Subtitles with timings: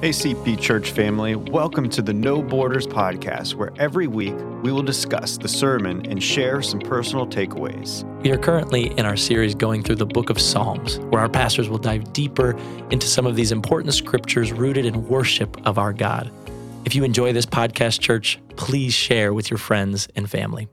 [0.00, 5.38] ACP Church family, welcome to the No Borders podcast, where every week we will discuss
[5.38, 8.02] the sermon and share some personal takeaways.
[8.22, 11.68] We are currently in our series going through the book of Psalms, where our pastors
[11.68, 12.58] will dive deeper
[12.90, 16.30] into some of these important scriptures rooted in worship of our God.
[16.84, 20.68] If you enjoy this podcast, church, please share with your friends and family.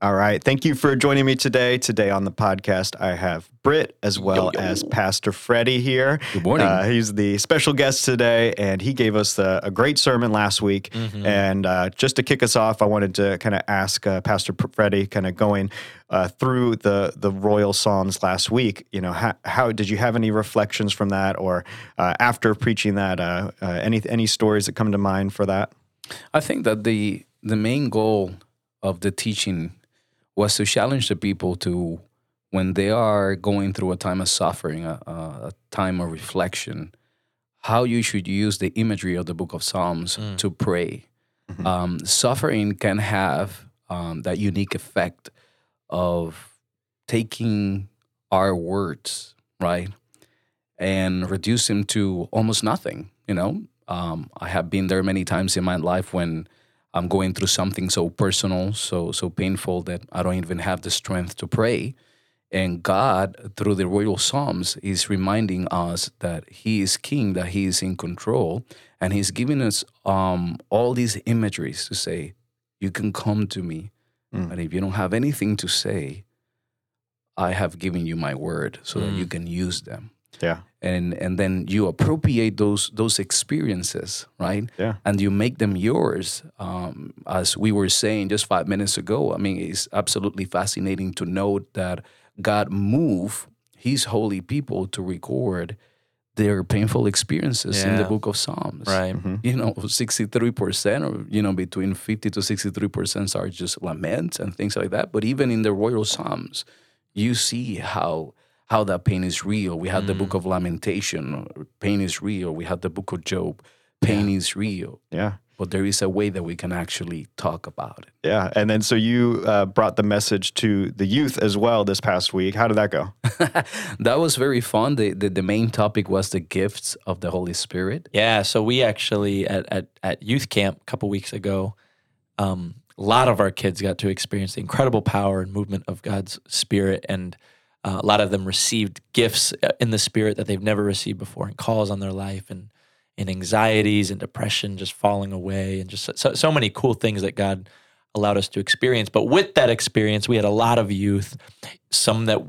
[0.00, 0.42] All right.
[0.42, 1.76] Thank you for joining me today.
[1.76, 4.60] Today on the podcast, I have Britt as well yo, yo.
[4.60, 6.20] as Pastor Freddy here.
[6.32, 6.68] Good morning.
[6.68, 10.62] Uh, he's the special guest today, and he gave us the, a great sermon last
[10.62, 10.90] week.
[10.90, 11.26] Mm-hmm.
[11.26, 14.54] And uh, just to kick us off, I wanted to kind of ask uh, Pastor
[14.70, 15.68] Freddy, kind of going
[16.10, 18.86] uh, through the the royal psalms last week.
[18.92, 21.64] You know, how, how did you have any reflections from that, or
[21.98, 25.72] uh, after preaching that, uh, any any stories that come to mind for that?
[26.32, 28.34] I think that the the main goal
[28.80, 29.72] of the teaching
[30.38, 32.00] was to challenge the people to
[32.50, 36.94] when they are going through a time of suffering, a, a time of reflection,
[37.58, 40.36] how you should use the imagery of the book of Psalms mm.
[40.36, 41.04] to pray.
[41.50, 41.66] Mm-hmm.
[41.66, 45.30] Um, suffering can have um, that unique effect
[45.90, 46.54] of
[47.08, 47.88] taking
[48.30, 49.88] our words, right,
[50.78, 53.10] and reduce them to almost nothing.
[53.26, 56.46] You know, um, I have been there many times in my life when
[56.94, 60.90] I'm going through something so personal, so so painful that I don't even have the
[60.90, 61.94] strength to pray.
[62.50, 67.66] And God, through the royal psalms, is reminding us that He is King, that He
[67.66, 68.64] is in control,
[69.00, 72.34] and He's giving us um, all these imageries to say,
[72.80, 73.90] "You can come to me,
[74.34, 74.50] mm.
[74.50, 76.24] and if you don't have anything to say,
[77.36, 79.02] I have given you my word, so mm.
[79.02, 79.30] that you mm.
[79.30, 80.10] can use them."
[80.40, 80.60] Yeah.
[80.80, 84.70] And and then you appropriate those those experiences, right?
[84.78, 84.94] Yeah.
[85.04, 86.44] And you make them yours.
[86.58, 91.24] Um, as we were saying just five minutes ago, I mean, it's absolutely fascinating to
[91.24, 92.04] note that
[92.40, 95.76] God moved His holy people to record
[96.38, 97.90] their painful experiences yeah.
[97.90, 98.86] in the book of Psalms.
[98.86, 99.14] Right.
[99.14, 99.36] Mm-hmm.
[99.42, 104.76] You know, 63% or, you know, between 50 to 63% are just laments and things
[104.76, 105.10] like that.
[105.10, 106.64] But even in the royal Psalms,
[107.12, 108.34] you see how
[108.68, 109.78] how that pain is real.
[109.78, 110.08] We had mm.
[110.08, 111.46] the book of Lamentation,
[111.80, 112.54] pain is real.
[112.54, 113.62] We had the book of Job,
[114.00, 114.36] pain yeah.
[114.36, 115.00] is real.
[115.10, 115.34] Yeah.
[115.56, 118.28] But there is a way that we can actually talk about it.
[118.28, 118.52] Yeah.
[118.54, 122.32] And then so you uh, brought the message to the youth as well this past
[122.32, 122.54] week.
[122.54, 123.12] How did that go?
[123.98, 124.94] that was very fun.
[124.94, 128.08] The, the, the, main topic was the gifts of the Holy Spirit.
[128.12, 128.42] Yeah.
[128.42, 131.74] So we actually, at, at, at youth camp a couple weeks ago,
[132.38, 136.02] um, a lot of our kids got to experience the incredible power and movement of
[136.02, 137.04] God's Spirit.
[137.08, 137.36] And
[137.84, 141.18] uh, a lot of them received gifts uh, in the spirit that they've never received
[141.18, 142.70] before, and calls on their life, and
[143.16, 147.34] and anxieties and depression just falling away, and just so, so many cool things that
[147.34, 147.68] God
[148.14, 149.08] allowed us to experience.
[149.08, 151.36] But with that experience, we had a lot of youth,
[151.90, 152.40] some that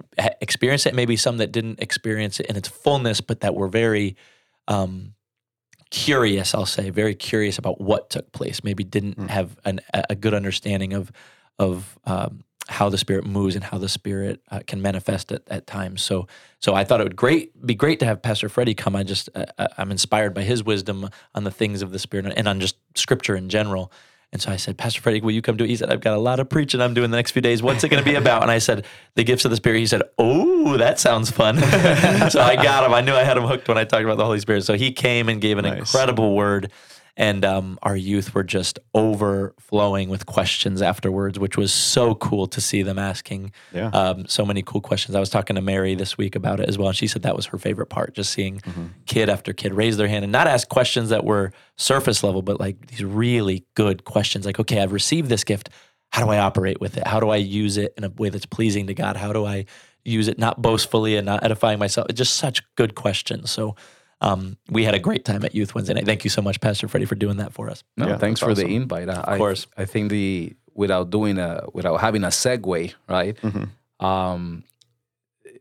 [0.41, 4.16] experienced it, maybe some that didn't experience it in its fullness, but that were very
[4.68, 5.13] um,
[5.91, 6.53] curious.
[6.53, 8.63] I'll say very curious about what took place.
[8.63, 9.29] Maybe didn't mm.
[9.29, 11.12] have an, a good understanding of
[11.57, 15.66] of um, how the spirit moves and how the spirit uh, can manifest at, at
[15.66, 16.02] times.
[16.02, 16.28] So,
[16.59, 18.96] so I thought it would great be great to have Pastor Freddy come.
[18.96, 22.31] I just uh, uh, I'm inspired by his wisdom on the things of the spirit
[22.35, 23.91] and on just scripture in general.
[24.31, 25.69] And so I said, Pastor Freddy, will you come do it?
[25.69, 27.63] He said, I've got a lot of preaching I'm doing the next few days.
[27.63, 28.44] What's it going to be about?
[28.44, 29.80] And I said, the gifts of the Spirit.
[29.80, 31.57] He said, Oh, that sounds fun.
[32.30, 32.94] so I got him.
[32.94, 34.63] I knew I had him hooked when I talked about the Holy Spirit.
[34.66, 35.80] So he came and gave an nice.
[35.80, 36.72] incredible word
[37.19, 42.62] and um, our youth were just overflowing with questions afterwards, which was so cool to
[42.62, 43.88] see them asking yeah.
[43.90, 45.16] um, so many cool questions.
[45.16, 47.35] I was talking to Mary this week about it as well, and she said that
[47.35, 48.85] was her favorite part, just seeing mm-hmm.
[49.06, 52.57] kid after kid raise their hand and not ask questions that were surface level, but
[52.57, 55.69] like these really good questions, like, okay, I've received this gift.
[56.12, 57.06] How do I operate with it?
[57.06, 59.18] How do I use it in a way that's pleasing to God?
[59.18, 59.66] How do I
[60.06, 62.07] use it not boastfully and not edifying myself?
[62.09, 63.51] It's Just such good questions.
[63.51, 63.75] So
[64.22, 66.06] um, we had a great time at Youth Wednesday night.
[66.06, 67.84] Thank you so much, Pastor Freddy, for doing that for us.
[67.97, 68.68] No, yeah, thanks for awesome.
[68.68, 69.09] the invite.
[69.09, 69.68] I, of course.
[69.78, 73.35] I, I, think the without doing a without having a segue, right?
[73.41, 74.06] Mm-hmm.
[74.06, 74.63] Um,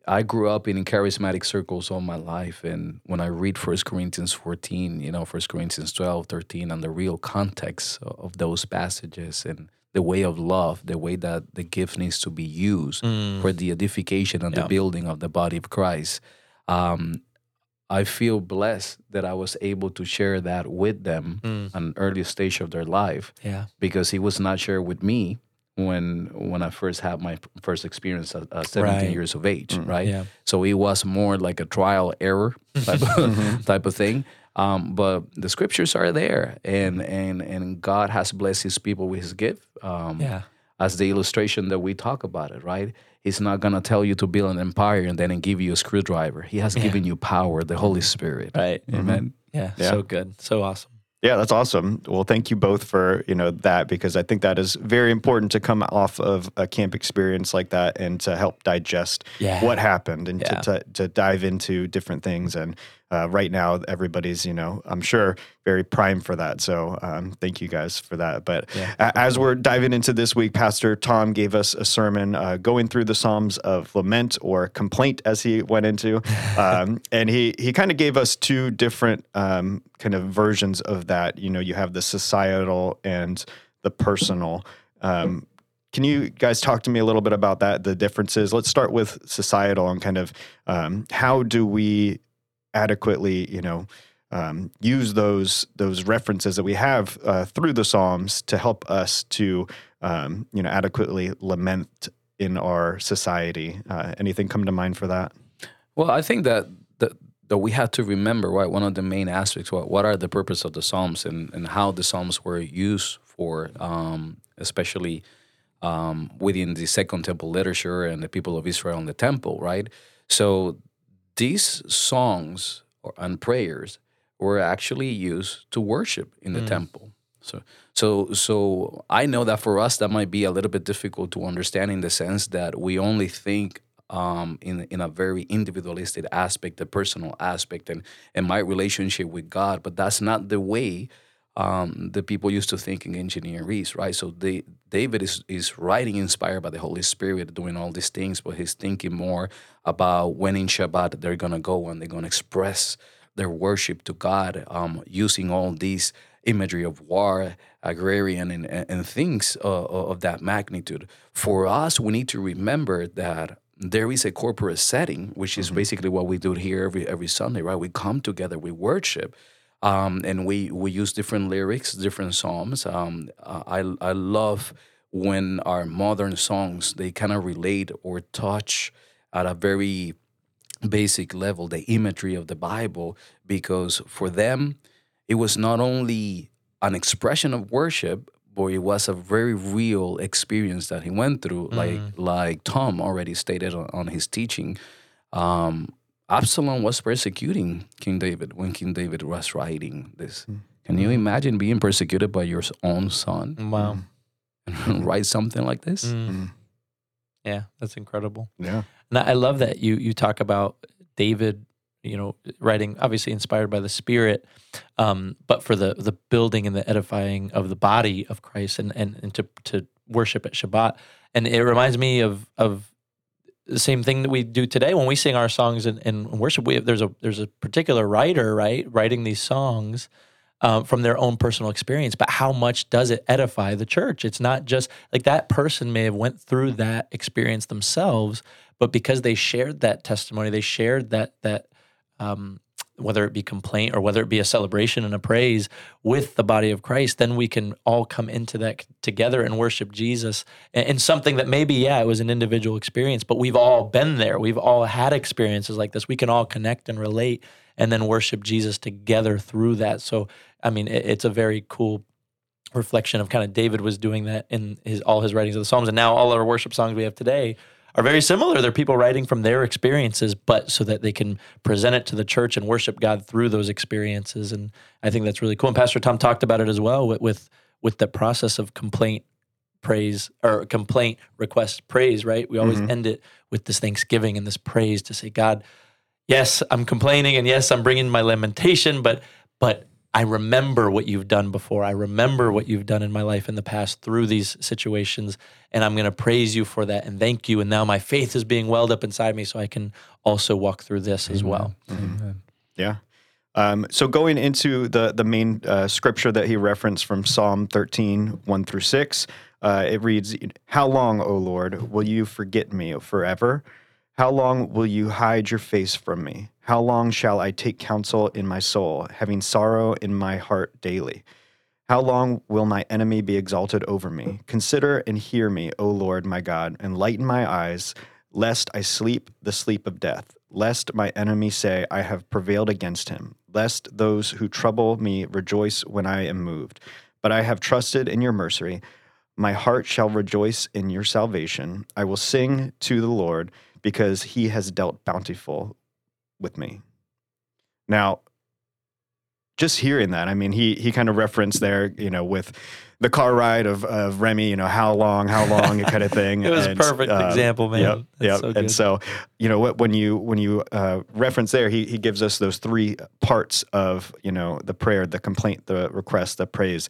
[0.09, 2.65] I grew up in charismatic circles all my life.
[2.65, 6.91] And when I read First Corinthians 14, you know, First Corinthians 12, 13, and the
[6.91, 11.99] real context of those passages and the way of love, the way that the gift
[11.99, 13.41] needs to be used mm.
[13.43, 14.63] for the edification and yeah.
[14.63, 16.21] the building of the body of Christ.
[16.69, 17.23] Um,
[17.91, 21.75] I feel blessed that I was able to share that with them mm.
[21.75, 23.33] an early stage of their life.
[23.43, 23.67] Yeah.
[23.81, 25.39] Because it was not shared with me
[25.77, 29.11] when when I first had my first experience at uh, 17 right.
[29.11, 29.87] years of age, mm.
[29.87, 30.09] right?
[30.09, 30.25] Yeah.
[30.45, 33.63] So it was more like a trial error type of, mm-hmm.
[33.63, 34.25] type of thing.
[34.57, 39.21] Um, but the scriptures are there, and and and God has blessed His people with
[39.21, 39.63] His gift.
[39.83, 40.43] Um, yeah.
[40.81, 42.93] As the illustration that we talk about it, right?
[43.25, 45.77] He's not going to tell you to build an empire and then give you a
[45.77, 46.43] screwdriver.
[46.43, 46.83] He has yeah.
[46.85, 48.53] given you power, the Holy Spirit.
[48.55, 48.87] Right.
[48.87, 49.01] Mm-hmm.
[49.01, 49.33] Amen.
[49.53, 49.91] Yeah, Yeah.
[49.91, 50.41] so good.
[50.41, 50.93] So awesome.
[51.21, 52.01] Yeah, that's awesome.
[52.07, 55.51] Well, thank you both for you know that because I think that is very important
[55.51, 59.65] to come off of a camp experience like that and to help digest Yeah.
[59.65, 60.61] what happened and Yeah.
[60.61, 62.55] to, to to dive into different things.
[62.55, 62.77] And
[63.11, 66.61] uh, right now, everybody's you know I'm sure very prime for that.
[66.61, 68.45] So um, thank you guys for that.
[68.45, 68.95] But Yeah.
[69.15, 73.05] as we're diving into this week, Pastor Tom gave us a sermon uh, going through
[73.05, 76.23] the Psalms of lament or complaint, as he went into,
[76.59, 81.07] um, and he he kind of gave us two different um, kind of versions of
[81.09, 81.39] that.
[81.39, 83.45] You know, you have the societal and
[83.83, 84.65] the personal.
[85.01, 85.47] Um,
[85.93, 88.53] can you guys talk to me a little bit about that, the differences?
[88.53, 90.33] Let's start with societal and kind of
[90.67, 92.21] um, how do we
[92.75, 93.87] adequately, you know,
[94.31, 99.25] um, use those those references that we have uh, through the Psalms to help us
[99.25, 99.67] to,
[100.03, 103.81] um, you know, adequately lament in our society.
[103.89, 105.33] Uh, anything come to mind for that?
[105.97, 106.67] Well, I think that
[106.99, 107.13] that,
[107.49, 108.71] that we have to remember, right?
[108.71, 111.69] One of the main aspects, what, what are the purpose of the Psalms and, and
[111.69, 115.23] how the Psalms were used for, um, especially
[115.83, 119.89] um, within the Second Temple literature and the people of Israel in the temple, right?
[120.29, 120.79] So
[121.39, 123.99] these songs or, and prayers
[124.39, 127.11] were actually used to worship in the temple.
[127.41, 127.63] So,
[127.95, 131.45] so, so I know that for us that might be a little bit difficult to
[131.45, 133.81] understand in the sense that we only think
[134.11, 138.03] um, in in a very individualistic aspect, the personal aspect, and
[138.35, 139.83] and my relationship with God.
[139.83, 141.09] But that's not the way
[141.59, 144.15] um, the people used to think in engineering, right?
[144.15, 148.41] So they, David is is writing inspired by the Holy Spirit, doing all these things,
[148.41, 149.51] but he's thinking more
[149.85, 152.97] about when in Shabbat they're gonna go and they're gonna express
[153.35, 156.13] their worship to God, um, using all these
[156.45, 161.09] imagery of war, agrarian, and, and, things uh, of that magnitude.
[161.33, 166.09] For us, we need to remember that there is a corporate setting, which is basically
[166.09, 167.75] what we do here every every Sunday, right?
[167.77, 169.35] We come together, we worship,
[169.83, 172.85] um, and we we use different lyrics, different psalms.
[172.87, 174.75] Um, uh, I I love
[175.11, 178.93] when our modern songs they kind of relate or touch
[179.33, 180.15] at a very
[180.89, 183.17] basic level the imagery of the Bible
[183.47, 184.77] because for them
[185.27, 186.51] it was not only
[186.83, 191.69] an expression of worship but it was a very real experience that he went through
[191.73, 194.77] like like Tom already stated on, on his teaching
[195.33, 195.89] um,
[196.29, 200.47] Absalom was persecuting King David when King David was writing this
[200.85, 203.99] can you imagine being persecuted by your own son Wow.
[204.67, 206.51] and write something like this Mm.
[207.45, 208.51] Yeah, that's incredible.
[208.59, 208.83] Yeah.
[209.11, 210.77] And I I love that you you talk about
[211.17, 211.65] David,
[212.03, 214.45] you know, writing obviously inspired by the Spirit,
[214.99, 218.93] um, but for the the building and the edifying of the body of Christ and
[218.95, 220.97] and, and to to worship at Shabbat.
[221.35, 222.93] And it reminds me of of
[223.69, 226.67] the same thing that we do today when we sing our songs in, in worship.
[226.67, 230.09] We there's a there's a particular writer, right, writing these songs
[230.63, 232.15] um, from their own personal experience.
[232.15, 234.25] But how much does it edify the church?
[234.25, 238.43] It's not just like that person may have went through that experience themselves,
[238.79, 241.67] but because they shared that testimony, they shared that that
[242.19, 242.61] um,
[243.01, 245.69] whether it be complaint or whether it be a celebration and a praise
[246.03, 249.93] with the body of Christ, then we can all come into that together and worship
[249.93, 253.85] Jesus in in something that maybe, yeah, it was an individual experience, but we've all
[253.85, 254.39] been there.
[254.39, 256.09] We've all had experiences like this.
[256.09, 257.45] We can all connect and relate
[257.77, 260.01] and then worship Jesus together through that.
[260.01, 260.27] So,
[260.63, 262.05] I mean, it's a very cool
[262.75, 265.67] reflection of kind of David was doing that in his all his writings of the
[265.67, 267.57] Psalms, and now all our worship songs we have today
[267.95, 268.61] are very similar.
[268.61, 272.25] They're people writing from their experiences, but so that they can present it to the
[272.25, 274.53] church and worship God through those experiences.
[274.53, 274.71] And
[275.03, 275.69] I think that's really cool.
[275.69, 277.49] And Pastor Tom talked about it as well with with,
[277.83, 279.25] with the process of complaint,
[279.81, 282.25] praise, or complaint, request, praise.
[282.25, 282.49] Right?
[282.49, 282.91] We always mm-hmm.
[282.91, 285.65] end it with this thanksgiving and this praise to say, God,
[286.29, 289.23] yes, I'm complaining, and yes, I'm bringing my lamentation, but
[289.59, 291.85] but I remember what you've done before.
[291.85, 295.37] I remember what you've done in my life in the past through these situations,
[295.71, 297.61] and I'm going to praise you for that and thank you.
[297.61, 299.93] And now my faith is being welled up inside me, so I can
[300.25, 301.75] also walk through this as well.
[302.77, 302.97] Yeah.
[303.55, 308.41] Um, so going into the the main uh, scripture that he referenced from Psalm 13,
[308.45, 309.27] 1 through 6,
[309.63, 310.37] uh, it reads,
[310.67, 313.65] How long, O Lord, will you forget me forever?
[314.13, 316.51] How long will you hide your face from me?
[316.69, 321.25] How long shall I take counsel in my soul, having sorrow in my heart daily?
[321.89, 324.41] How long will my enemy be exalted over me?
[324.47, 327.95] Consider and hear me, O Lord my God, and lighten my eyes,
[328.33, 333.09] lest I sleep the sleep of death, lest my enemy say, I have prevailed against
[333.09, 336.81] him, lest those who trouble me rejoice when I am moved.
[337.23, 338.83] But I have trusted in your mercy.
[339.39, 341.87] My heart shall rejoice in your salvation.
[341.97, 345.75] I will sing to the Lord because he has dealt bountiful
[346.41, 346.81] with me.
[347.89, 348.21] Now,
[349.57, 352.53] just hearing that, I mean, he he kind of referenced there, you know, with
[353.01, 356.43] the car ride of, of Remy, you know, how long, how long, kind of thing.
[356.49, 357.81] It was a And, perfect uh, example, man.
[357.81, 358.41] Yep, yep.
[358.41, 358.99] so and so,
[359.39, 362.59] you know, what when you when you uh, reference there, he he gives us those
[362.59, 366.89] three parts of you know the prayer, the complaint, the request, the praise.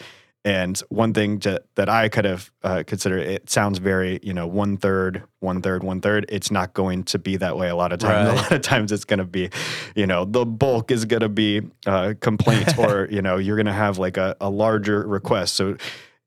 [0.49, 4.47] And one thing to, that I could have uh, considered, it sounds very, you know,
[4.47, 6.25] one third, one third, one third.
[6.31, 8.31] It's not going to be that way a lot of times.
[8.31, 9.50] A lot of times it's going to be,
[9.95, 13.67] you know, the bulk is going to be uh, complaint or, you know, you're going
[13.67, 15.55] to have like a, a larger request.
[15.55, 15.76] So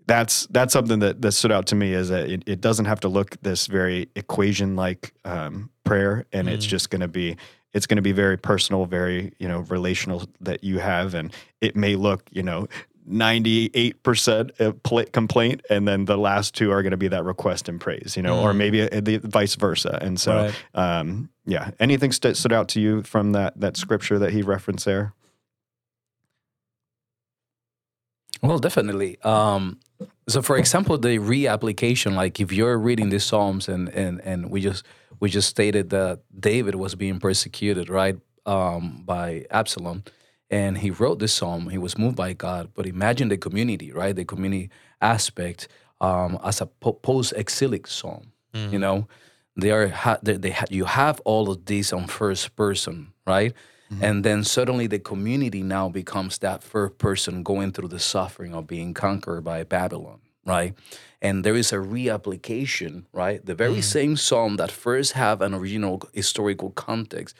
[0.07, 2.99] that's that's something that, that stood out to me is that it, it doesn't have
[3.01, 6.69] to look this very equation like um, prayer and it's Mm.
[6.69, 7.37] just going to be
[7.73, 11.75] it's going to be very personal very you know relational that you have and it
[11.75, 12.67] may look you know
[13.11, 18.15] 98% complaint and then the last two are going to be that request and praise
[18.17, 18.57] you know or Mm.
[18.57, 20.53] maybe uh, the vice versa and so Right.
[20.99, 24.85] um, yeah anything st- stood out to you from that that scripture that he referenced
[24.85, 25.13] there
[28.43, 29.19] Well, definitely.
[29.21, 29.79] Um,
[30.27, 34.61] so, for example, the reapplication, like if you're reading these Psalms and and and we
[34.61, 34.83] just
[35.19, 40.03] we just stated that David was being persecuted, right, um, by Absalom,
[40.51, 41.69] and he wrote this psalm.
[41.69, 44.69] He was moved by God, but imagine the community, right, the community
[45.01, 45.69] aspect
[46.01, 48.33] um, as a po- post-exilic psalm.
[48.53, 48.79] You mm.
[48.79, 49.07] know,
[49.55, 53.53] they are ha- they, they ha- you have all of these on first person, right?
[53.91, 54.03] Mm-hmm.
[54.03, 58.67] And then suddenly the community now becomes that first person going through the suffering of
[58.67, 60.73] being conquered by Babylon, right?
[61.21, 63.45] And there is a reapplication, right?
[63.45, 63.83] The very mm.
[63.83, 67.37] same psalm that first have an original historical context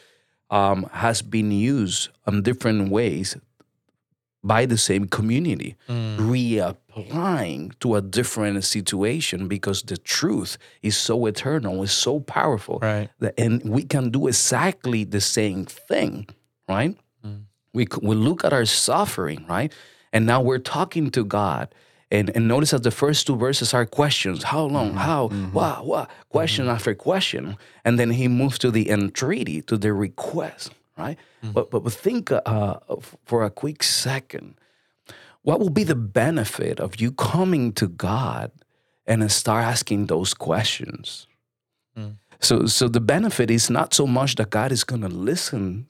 [0.52, 3.38] um, has been used in different ways
[4.44, 11.84] by the same community, reapplying to a different situation because the truth is so eternal,
[11.84, 13.10] is so powerful, Right.
[13.20, 16.28] that- and we can do exactly the same thing,
[16.68, 16.96] right?
[17.74, 19.72] We we look at our suffering, right,
[20.12, 21.74] and now we're talking to God.
[22.12, 24.44] And, and notice that the first two verses are questions.
[24.44, 24.90] How long?
[24.90, 24.98] Mm-hmm.
[24.98, 25.28] How?
[25.30, 25.54] Mm-hmm.
[25.54, 25.86] What?
[25.86, 26.12] What?
[26.30, 26.76] Question mm-hmm.
[26.76, 27.58] after question.
[27.86, 31.18] And then he moves to the entreaty, to the request, right?
[31.42, 32.80] But, but but think uh,
[33.26, 34.56] for a quick second.
[35.44, 38.52] What will be the benefit of you coming to God
[39.08, 41.28] and start asking those questions?
[41.98, 42.18] Mm.
[42.40, 45.88] So so the benefit is not so much that God is going to listen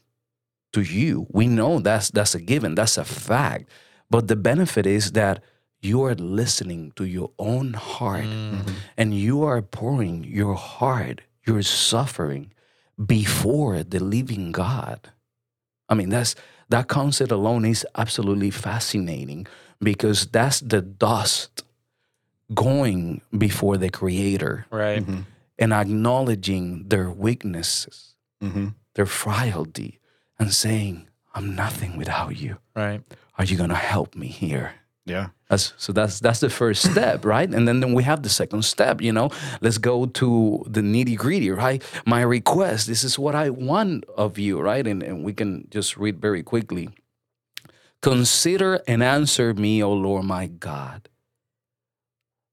[0.72, 1.28] to you.
[1.32, 3.70] We know that's that's a given, that's a fact.
[4.10, 5.44] But the benefit is that
[5.82, 8.26] you are listening to your own heart
[8.98, 12.54] and you are pouring your heart, your suffering
[13.04, 15.10] before the living God.
[15.90, 16.36] I mean, that's
[16.70, 19.48] that concept alone is absolutely fascinating
[19.82, 21.64] because that's the dust
[22.54, 25.02] going before the creator Right.
[25.02, 25.22] Mm-hmm.
[25.60, 28.70] and acknowledging their weaknesses, Mm-hmm.
[28.96, 30.00] their frailty,
[30.40, 32.58] and saying, I'm nothing without you.
[32.76, 33.02] Right.
[33.38, 34.74] Are you gonna help me here?
[35.12, 35.28] Yeah
[35.58, 37.50] so that's that's the first step, right?
[37.50, 39.30] And then, then we have the second step, you know.
[39.62, 41.84] Let's go to the nitty gritty, right?
[42.06, 44.86] My request, this is what I want of you, right?
[44.86, 46.90] And, and we can just read very quickly.
[48.02, 51.10] Consider and answer me, O Lord my God.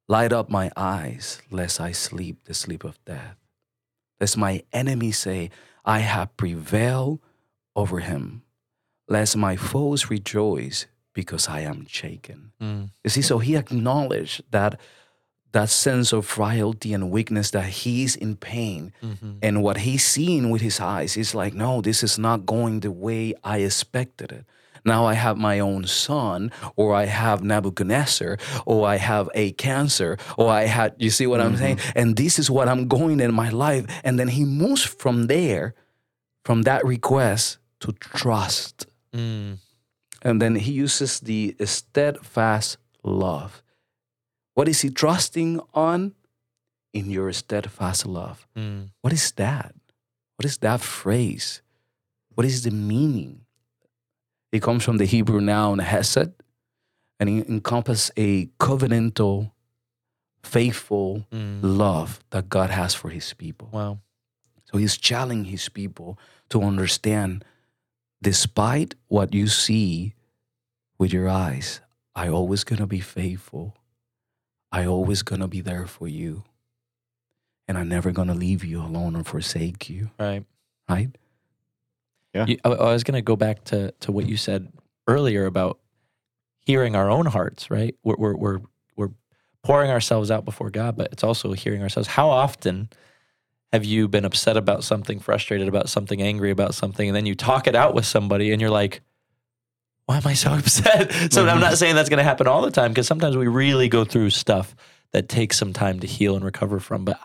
[0.08, 3.36] Light up my eyes, lest I sleep the sleep of death.
[4.20, 5.50] Lest my enemy say,
[5.84, 7.20] I have prevailed
[7.76, 8.42] over him.
[9.06, 10.86] Lest my foes rejoice
[11.18, 12.52] because I am shaken.
[12.62, 12.90] Mm.
[13.02, 14.78] You see, so he acknowledged that
[15.50, 18.92] that sense of frailty and weakness that he's in pain.
[19.02, 19.38] Mhm.
[19.42, 22.92] And what he's seeing with his eyes is like, no, this is not going the
[22.92, 24.44] way I expected it.
[24.84, 30.18] Now I have my own son, or I have Nebuchadnezzar, or I have a cancer,
[30.36, 31.80] or I had, you see what I'm saying?
[31.96, 33.84] And this is what I'm going in my life.
[34.04, 35.74] And then he moves from there,
[36.44, 38.86] from that request to trust.
[39.12, 39.58] Mm.
[40.28, 43.62] And then he uses the steadfast love.
[44.52, 46.12] What is he trusting on?
[46.92, 48.46] In your steadfast love.
[48.56, 48.90] Mm.
[49.00, 49.74] What is that?
[50.36, 51.62] What is that phrase?
[52.34, 53.46] What is the meaning?
[54.52, 56.32] It comes from the Hebrew noun hesed,
[57.20, 59.52] and it encompasses a covenantal,
[60.42, 61.60] faithful Mm.
[61.62, 63.68] love that God has for his people.
[63.72, 64.00] Wow.
[64.70, 66.18] So he's challenging his people
[66.50, 67.44] to understand
[68.22, 70.14] despite what you see
[70.98, 71.80] with your eyes,
[72.14, 73.76] I always gonna be faithful.
[74.70, 76.44] I always gonna be there for you.
[77.66, 80.10] And I'm never gonna leave you alone or forsake you.
[80.18, 80.44] Right.
[80.88, 81.10] Right?
[82.46, 84.72] You, I, I was going to go back to to what you said
[85.06, 85.78] earlier about
[86.60, 87.70] hearing our own hearts.
[87.70, 87.94] Right.
[88.02, 88.60] We're we're we're,
[88.96, 89.10] we're
[89.62, 92.08] pouring ourselves out before God, but it's also hearing ourselves.
[92.08, 92.90] How often
[93.72, 97.34] have you been upset about something, frustrated about something, angry about something, and then you
[97.34, 99.02] talk it out with somebody, and you're like,
[100.08, 101.30] why am I so upset?
[101.30, 103.88] so I'm not saying that's going to happen all the time because sometimes we really
[103.90, 104.74] go through stuff
[105.12, 107.04] that takes some time to heal and recover from.
[107.04, 107.20] But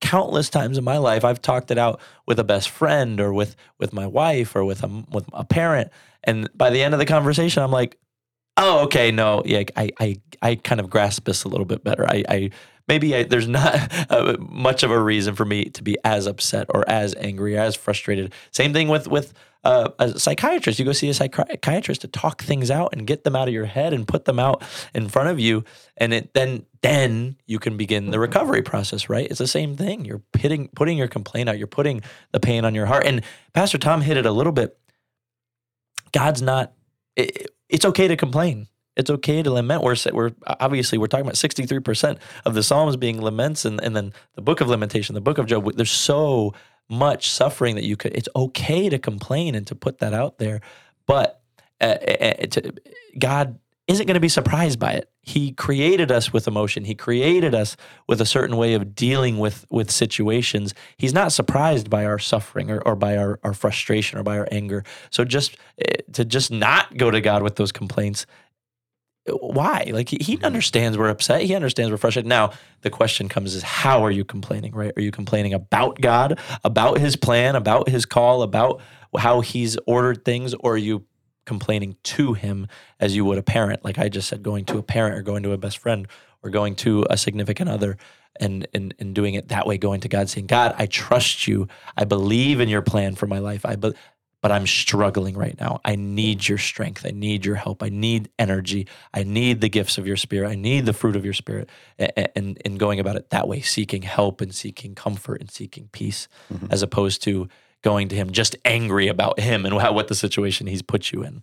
[0.00, 3.56] countless times in my life, I've talked it out with a best friend or with
[3.78, 5.90] with my wife or with a with a parent,
[6.22, 7.98] and by the end of the conversation, I'm like,
[8.56, 12.06] oh, okay, no, yeah, I I I kind of grasp this a little bit better.
[12.08, 12.50] I, I
[12.86, 13.74] maybe I, there's not
[14.10, 17.60] uh, much of a reason for me to be as upset or as angry or
[17.60, 18.32] as frustrated.
[18.52, 19.34] Same thing with with
[19.64, 20.78] uh, a psychiatrist.
[20.78, 23.66] You go see a psychiatrist to talk things out and get them out of your
[23.66, 24.62] head and put them out
[24.94, 25.64] in front of you,
[25.96, 29.08] and it then then you can begin the recovery process.
[29.08, 29.28] Right?
[29.28, 30.04] It's the same thing.
[30.04, 31.58] You're putting putting your complaint out.
[31.58, 32.02] You're putting
[32.32, 33.06] the pain on your heart.
[33.06, 34.78] And Pastor Tom hit it a little bit.
[36.12, 36.72] God's not.
[37.16, 38.66] It, it's okay to complain.
[38.96, 39.82] It's okay to lament.
[39.82, 44.12] We're, we're obviously we're talking about 63% of the Psalms being laments, and, and then
[44.34, 45.72] the book of lamentation, the book of Job.
[45.74, 46.54] There's so
[46.90, 48.14] much suffering that you could.
[48.14, 50.60] It's okay to complain and to put that out there,
[51.06, 51.40] but
[51.80, 52.74] uh, uh, to,
[53.18, 53.58] God
[53.90, 55.10] isn't going to be surprised by it.
[55.22, 56.84] He created us with emotion.
[56.84, 60.74] He created us with a certain way of dealing with with situations.
[60.96, 64.48] He's not surprised by our suffering or, or by our, our frustration or by our
[64.52, 64.84] anger.
[65.10, 68.26] So just uh, to just not go to God with those complaints
[69.26, 69.90] why?
[69.92, 70.44] Like he, he mm-hmm.
[70.44, 71.42] understands we're upset.
[71.42, 72.28] He understands we're frustrated.
[72.28, 74.72] Now the question comes: Is how are you complaining?
[74.74, 74.92] Right?
[74.96, 78.80] Are you complaining about God, about His plan, about His call, about
[79.18, 81.04] how He's ordered things, or are you
[81.44, 82.66] complaining to Him
[82.98, 83.84] as you would a parent?
[83.84, 86.08] Like I just said, going to a parent or going to a best friend
[86.42, 87.96] or going to a significant other.
[88.38, 91.68] And, and, and doing it that way, going to God, saying, God, I trust you.
[91.96, 93.66] I believe in your plan for my life.
[93.66, 93.92] I, be-
[94.40, 95.80] but I'm struggling right now.
[95.84, 97.04] I need your strength.
[97.04, 97.82] I need your help.
[97.82, 98.86] I need energy.
[99.12, 100.48] I need the gifts of your spirit.
[100.48, 101.68] I need the fruit of your spirit.
[101.98, 106.28] And, and, going about it that way, seeking help and seeking comfort and seeking peace,
[106.52, 106.66] mm-hmm.
[106.70, 107.48] as opposed to
[107.82, 111.22] going to him just angry about him and how, what the situation he's put you
[111.22, 111.42] in.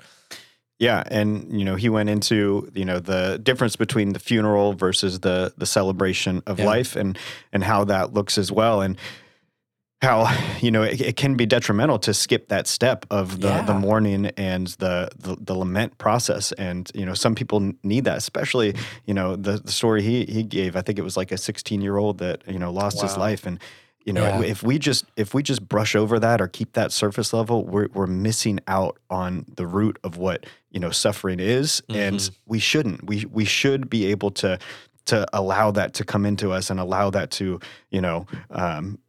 [0.79, 5.21] Yeah, and you know he went into you know the difference between the funeral versus
[5.21, 6.65] the the celebration of yeah.
[6.65, 7.17] life and
[7.51, 8.81] and how that looks as well.
[8.81, 8.95] And
[10.01, 10.31] how
[10.61, 13.61] you know it, it, can be detrimental to skip that step of the, yeah.
[13.63, 18.17] the mourning and the, the, the lament process and you know some people need that
[18.17, 21.37] especially you know the, the story he he gave i think it was like a
[21.37, 23.03] 16 year old that you know lost wow.
[23.03, 23.59] his life and
[24.05, 24.41] you know yeah.
[24.41, 27.87] if we just if we just brush over that or keep that surface level we're,
[27.93, 31.99] we're missing out on the root of what you know suffering is mm-hmm.
[31.99, 34.57] and we shouldn't we we should be able to
[35.05, 38.99] to allow that to come into us and allow that to you know um,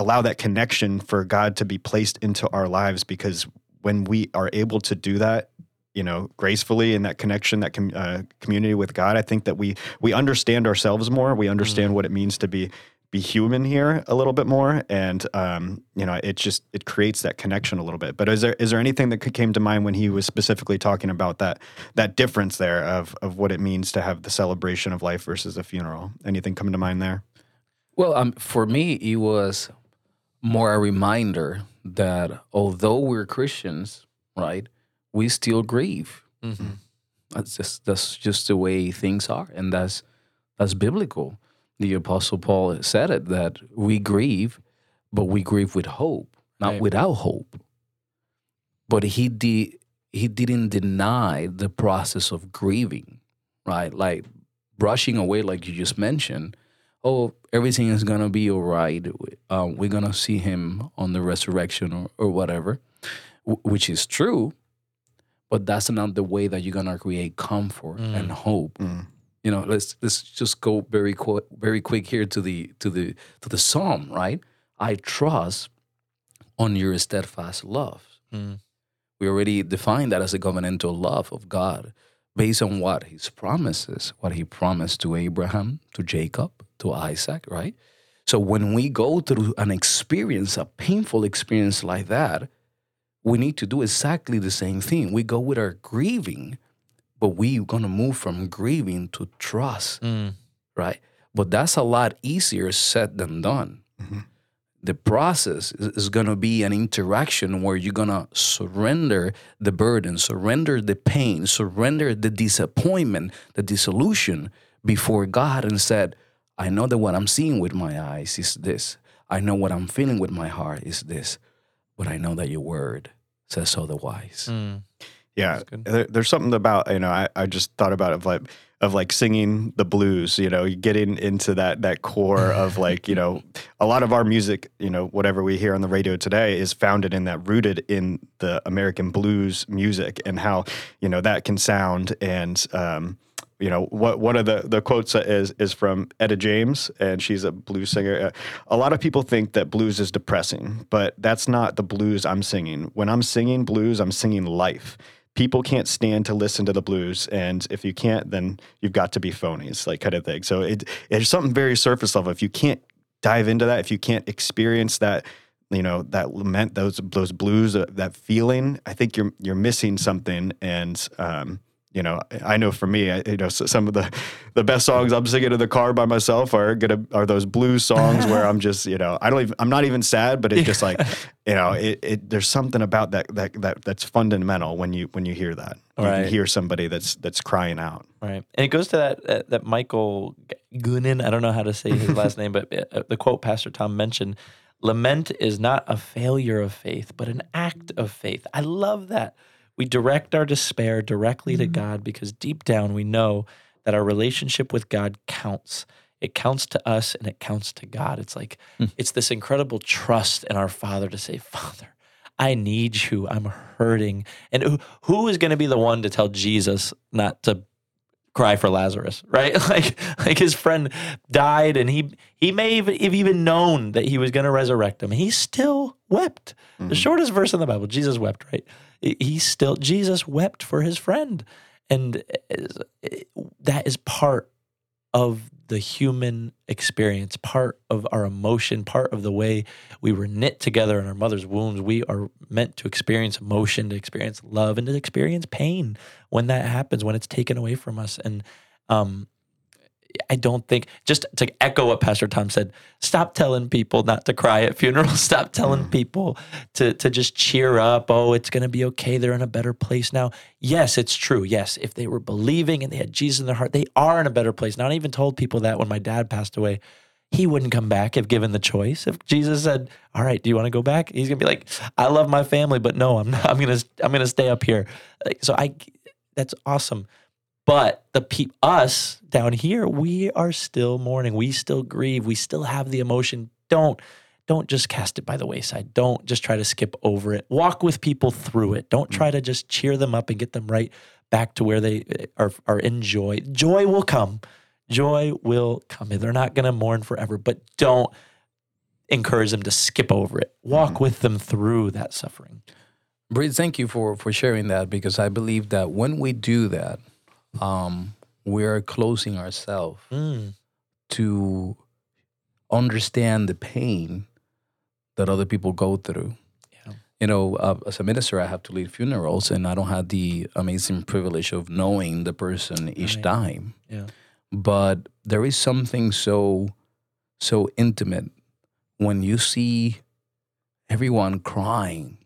[0.00, 3.46] allow that connection for God to be placed into our lives because
[3.82, 5.50] when we are able to do that
[5.94, 9.56] you know gracefully in that connection that com- uh, community with God I think that
[9.56, 11.34] we we understand ourselves more.
[11.34, 11.94] We understand mm-hmm.
[11.94, 12.70] what it means to be
[13.10, 14.84] be human here a little bit more.
[14.88, 18.16] And um, you know it just it creates that connection a little bit.
[18.16, 21.10] But is there is there anything that came to mind when he was specifically talking
[21.10, 21.58] about that
[21.94, 25.56] that difference there of of what it means to have the celebration of life versus
[25.56, 26.12] a funeral?
[26.24, 27.22] Anything coming to mind there?
[27.96, 29.70] Well um, for me it was
[30.42, 34.68] more a reminder that although we're Christians, right,
[35.12, 36.22] we still grieve.
[36.42, 36.70] Mm-hmm.
[37.30, 40.02] That's just that's just the way things are, and that's
[40.58, 41.38] that's biblical.
[41.78, 44.60] The Apostle Paul said it that we grieve,
[45.12, 46.80] but we grieve with hope, not right.
[46.80, 47.60] without hope.
[48.88, 49.76] But he did
[50.12, 53.20] he didn't deny the process of grieving,
[53.64, 53.94] right?
[53.94, 54.24] Like
[54.76, 56.56] brushing away, like you just mentioned
[57.04, 59.06] oh, everything is gonna be all right.
[59.48, 62.80] Um, we're gonna see him on the resurrection or, or whatever,
[63.46, 64.52] w- which is true,
[65.48, 68.14] but that's not the way that you're gonna create comfort mm.
[68.14, 68.78] and hope.
[68.78, 69.06] Mm.
[69.42, 73.14] You know, let's let's just go very quick, very quick here to the to the
[73.40, 74.40] to the psalm, right?
[74.78, 75.70] I trust
[76.58, 78.20] on your steadfast love.
[78.32, 78.60] Mm.
[79.18, 81.92] We already defined that as a covenantal love of God
[82.36, 87.74] based on what his promises, what he promised to Abraham, to Jacob, to Isaac, right?
[88.26, 92.48] So when we go through an experience, a painful experience like that,
[93.22, 95.12] we need to do exactly the same thing.
[95.12, 96.58] We go with our grieving,
[97.18, 100.34] but we're gonna move from grieving to trust, mm.
[100.76, 101.00] right?
[101.34, 103.82] But that's a lot easier said than done.
[104.00, 104.20] Mm-hmm.
[104.82, 110.80] The process is, is gonna be an interaction where you're gonna surrender the burden, surrender
[110.80, 114.50] the pain, surrender the disappointment, the disillusion
[114.84, 116.16] before God and said,
[116.60, 118.98] I know that what I'm seeing with my eyes is this.
[119.30, 121.38] I know what I'm feeling with my heart is this.
[121.96, 123.10] But I know that your word
[123.48, 124.48] says otherwise.
[124.50, 124.82] Mm.
[125.36, 128.42] Yeah, there, there's something about you know I, I just thought about it of like
[128.82, 130.38] of like singing the blues.
[130.38, 133.42] You know, getting into that that core of like you know
[133.78, 134.70] a lot of our music.
[134.78, 138.18] You know, whatever we hear on the radio today is founded in that, rooted in
[138.38, 140.64] the American blues music and how
[141.00, 142.66] you know that can sound and.
[142.72, 143.16] um
[143.60, 147.44] you know what one of the the quotes is is from Etta James and she's
[147.44, 148.18] a blues singer.
[148.26, 148.30] Uh,
[148.68, 152.42] A lot of people think that blues is depressing, but that's not the blues I'm
[152.42, 152.90] singing.
[152.94, 154.96] When I'm singing blues, I'm singing life.
[155.34, 159.12] People can't stand to listen to the blues, and if you can't, then you've got
[159.12, 160.42] to be phonies, like kind of thing.
[160.42, 162.32] So it it's something very surface level.
[162.32, 162.82] If you can't
[163.22, 165.24] dive into that, if you can't experience that,
[165.70, 169.98] you know, that lament, those those blues, uh, that feeling, I think you're you're missing
[169.98, 170.52] something.
[170.60, 171.60] And um,
[171.92, 174.08] you know, I know for me, I, you know, some of the
[174.54, 177.84] the best songs I'm singing in the car by myself are gonna are those blues
[177.84, 180.66] songs where I'm just, you know, I don't even, I'm not even sad, but it's
[180.66, 181.00] just like,
[181.46, 185.26] you know, it, it there's something about that that that that's fundamental when you when
[185.26, 185.78] you hear that.
[185.96, 186.22] When you Right.
[186.22, 188.06] can hear somebody that's that's crying out.
[188.22, 188.44] Right.
[188.54, 190.36] And it goes to that that, that Michael
[190.72, 193.68] Gunin, I don't know how to say his last name, but uh, the quote Pastor
[193.70, 194.36] Tom mentioned,
[194.80, 198.46] lament is not a failure of faith, but an act of faith.
[198.54, 199.34] I love that.
[199.80, 201.72] We direct our despair directly to mm-hmm.
[201.72, 203.46] God because deep down we know
[203.86, 205.86] that our relationship with God counts.
[206.20, 208.18] It counts to us and it counts to God.
[208.18, 208.84] It's like hmm.
[208.98, 211.94] it's this incredible trust in our Father to say, "Father,
[212.38, 213.26] I need you.
[213.26, 217.42] I'm hurting." And who, who is going to be the one to tell Jesus not
[217.44, 217.62] to
[218.34, 219.54] cry for Lazarus, right?
[219.70, 220.92] Like like his friend
[221.30, 225.02] died and he he may have have even known that he was going to resurrect
[225.02, 225.10] him.
[225.10, 226.54] He still wept.
[226.76, 226.92] The mm-hmm.
[226.92, 228.66] shortest verse in the Bible, Jesus wept, right?
[229.00, 231.44] He- still Jesus wept for his friend.
[231.88, 232.22] And
[233.60, 234.50] that is part
[235.12, 239.64] of the human experience, part of our emotion, part of the way
[240.00, 241.80] we were knit together in our mother's wombs.
[241.80, 245.96] We are meant to experience emotion, to experience love, and to experience pain
[246.28, 248.18] when that happens, when it's taken away from us.
[248.18, 248.42] And
[248.88, 249.28] um,
[250.28, 254.34] I don't think, just to echo what Pastor Tom said, stop telling people not to
[254.34, 255.20] cry at funerals.
[255.30, 255.90] Stop telling mm.
[255.90, 256.36] people
[256.74, 258.10] to, to just cheer up.
[258.10, 259.16] Oh, it's going to be okay.
[259.16, 260.30] They're in a better place now.
[260.58, 261.44] Yes, it's true.
[261.44, 264.26] Yes, if they were believing and they had Jesus in their heart, they are in
[264.26, 264.76] a better place.
[264.76, 266.80] Now, I even told people that when my dad passed away,
[267.30, 269.06] he wouldn't come back if given the choice.
[269.06, 271.66] If Jesus said, "All right, do you want to go back?" He's gonna be like,
[271.96, 274.86] "I love my family, but no, I'm not, I'm gonna I'm gonna stay up here."
[275.42, 275.74] So I,
[276.34, 277.06] that's awesome.
[277.66, 281.34] But the peop us down here, we are still mourning.
[281.34, 282.26] We still grieve.
[282.26, 283.50] We still have the emotion.
[283.68, 284.00] Don't
[284.46, 285.94] don't just cast it by the wayside.
[285.94, 287.46] Don't just try to skip over it.
[287.48, 288.90] Walk with people through it.
[288.90, 290.92] Don't try to just cheer them up and get them right
[291.30, 292.04] back to where they
[292.36, 293.38] uh, are are in joy.
[293.52, 294.40] Joy will come.
[294.88, 296.08] Joy will come.
[296.08, 298.12] They're not going to mourn forever, but don't
[299.08, 300.52] encourage them to skip over it.
[300.62, 302.62] Walk with them through that suffering.
[303.30, 306.98] Britt, thank you for for sharing that because I believe that when we do that,
[307.60, 310.54] um, we're closing ourselves Mm,
[311.10, 311.76] to
[312.70, 314.26] understand the pain
[315.16, 316.36] that other people go through.
[316.72, 316.92] Yeah.
[317.20, 320.08] You know, uh, as a minister, I have to lead funerals, and I don't have
[320.08, 323.24] the amazing privilege of knowing the person each Right.
[323.24, 323.74] time.
[323.88, 324.06] Yeah.
[324.52, 326.68] But there is something so
[327.42, 328.30] so intimate
[328.98, 330.00] when you see
[330.90, 332.18] everyone crying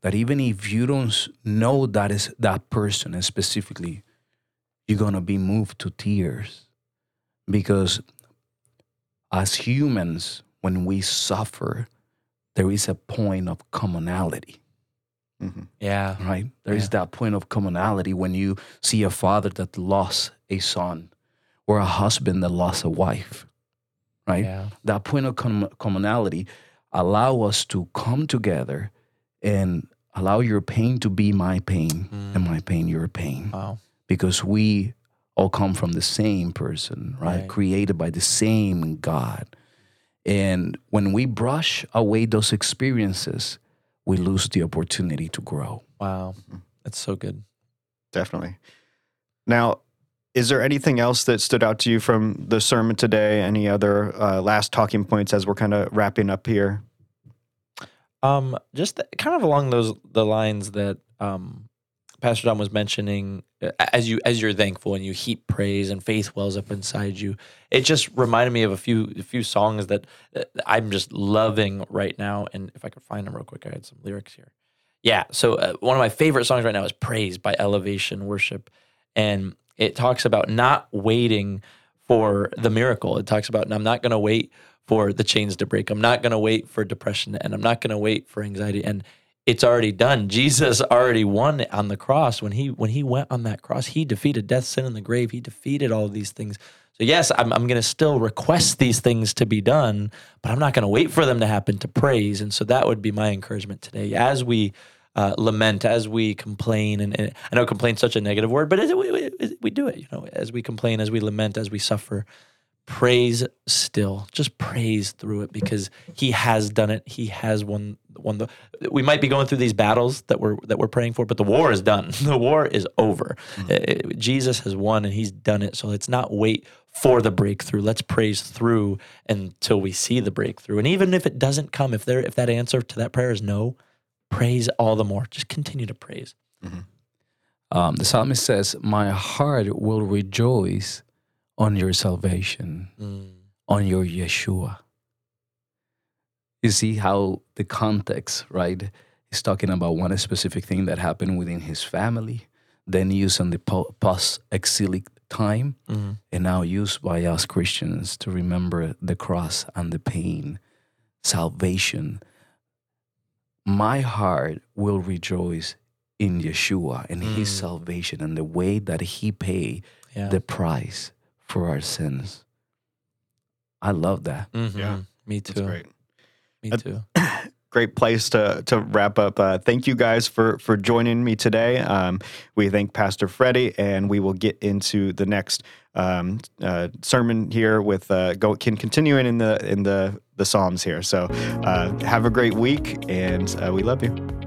[0.00, 4.02] that even if you don't know that is that person specifically,
[4.86, 6.66] you're gonna be moved to tears
[7.50, 8.00] because
[9.32, 11.88] as humans, when we suffer,
[12.54, 14.60] there is a point of commonality,
[15.42, 15.66] Mhm.
[15.80, 16.16] Yeah.
[16.24, 16.50] right?
[16.64, 21.10] There is that point of commonality when you see a father that lost a son
[21.66, 23.46] or a husband that lost a wife,
[24.26, 24.44] right?
[24.44, 24.70] Yeah.
[24.84, 26.46] that point of com- commonality
[26.92, 28.90] allow us to come together
[29.42, 33.78] and allow your pain to be my pain and my pain your pain Wow.
[34.06, 34.94] Because we
[35.34, 37.40] all come from the same person right?
[37.40, 37.48] Right.
[37.48, 39.54] created by the same god
[40.24, 43.58] and when we brush away those experiences
[44.04, 46.34] we lose the opportunity to grow Wow.
[46.84, 47.42] That's so good.
[48.12, 48.58] Definitely.
[49.46, 49.80] Now,
[50.34, 53.40] is there anything else that stood out to you from the sermon today?
[53.40, 56.82] Any other uh, last talking points as we're kind of wrapping up here?
[58.22, 61.65] Um, just th- kind of along those the lines that um,
[62.20, 66.02] Pastor Don was mentioning, uh, as you as you're thankful and you heap praise and
[66.02, 67.36] faith wells up inside you.
[67.70, 70.06] It just reminded me of a few a few songs that,
[70.66, 72.46] I'm just loving right now.
[72.52, 74.52] And if I could find them real quick, I had some lyrics here.
[75.02, 78.70] Yeah, so uh, one of my favorite songs right now is "Praise" by Elevation Worship,
[79.14, 81.62] and it talks about not waiting
[82.06, 83.18] for the miracle.
[83.18, 84.52] It talks about I'm not going to wait
[84.86, 85.90] for the chains to break.
[85.90, 87.52] I'm not going to wait for depression end.
[87.54, 88.84] I'm not going to wait for anxiety.
[88.84, 89.02] And
[89.46, 90.28] it's already done.
[90.36, 93.86] Jesus already won on the cross when he when he went on that cross.
[93.86, 95.30] He defeated death, sin, and the grave.
[95.30, 96.58] He defeated all of these things.
[96.98, 100.10] So yes, I'm I'm going to still request these things to be done,
[100.42, 102.40] but I'm not going to wait for them to happen to praise.
[102.40, 104.72] And so that would be my encouragement today as we
[105.14, 107.00] uh, lament, as we complain.
[107.00, 109.96] And, and I know complain such a negative word, but we, we, we do it.
[109.96, 112.26] You know, as we complain, as we lament, as we suffer
[112.86, 114.26] praise still.
[114.32, 117.02] Just praise through it because he has done it.
[117.06, 118.48] He has won won the
[118.90, 121.44] we might be going through these battles that we're that we're praying for but the
[121.44, 122.10] war is done.
[122.22, 123.36] The war is over.
[123.56, 124.18] Mm-hmm.
[124.18, 125.76] jesus has won and he's done it.
[125.76, 127.82] So let's not wait for the breakthrough.
[127.82, 130.78] Let's praise through until we see the breakthrough.
[130.78, 133.42] And even if it doesn't come if there if that answer to that prayer is
[133.42, 133.76] no
[134.30, 135.26] praise all the more.
[135.30, 136.34] Just continue to praise.
[136.64, 137.76] Mm-hmm.
[137.76, 141.02] um, the psalmist says my heart will rejoice
[141.58, 143.32] on your salvation, mm.
[143.68, 144.78] on your Yeshua.
[146.62, 148.90] You see how the context, right?
[149.30, 152.48] He's talking about one specific thing that happened within his family,
[152.86, 156.12] then used on the post exilic time, mm-hmm.
[156.32, 160.58] and now used by us Christians to remember the cross and the pain,
[161.22, 162.20] salvation.
[163.64, 165.74] My heart will rejoice
[166.18, 167.34] in Yeshua and mm.
[167.34, 170.28] his salvation and the way that he paid yeah.
[170.28, 171.12] the price
[171.56, 172.44] for our sins.
[173.80, 174.52] I love that.
[174.52, 174.78] Mm-hmm.
[174.78, 175.54] Yeah, me too.
[175.54, 175.86] That's great.
[176.62, 177.02] Me too.
[177.70, 179.40] great place to to wrap up.
[179.40, 181.78] Uh, thank you guys for for joining me today.
[181.78, 182.20] Um,
[182.56, 185.62] we thank Pastor Freddy, and we will get into the next
[185.94, 190.82] um, uh, sermon here with uh, go can continuing in the in the the Psalms
[190.82, 191.02] here.
[191.02, 191.26] So
[191.64, 194.45] uh, have a great week, and uh, we love you.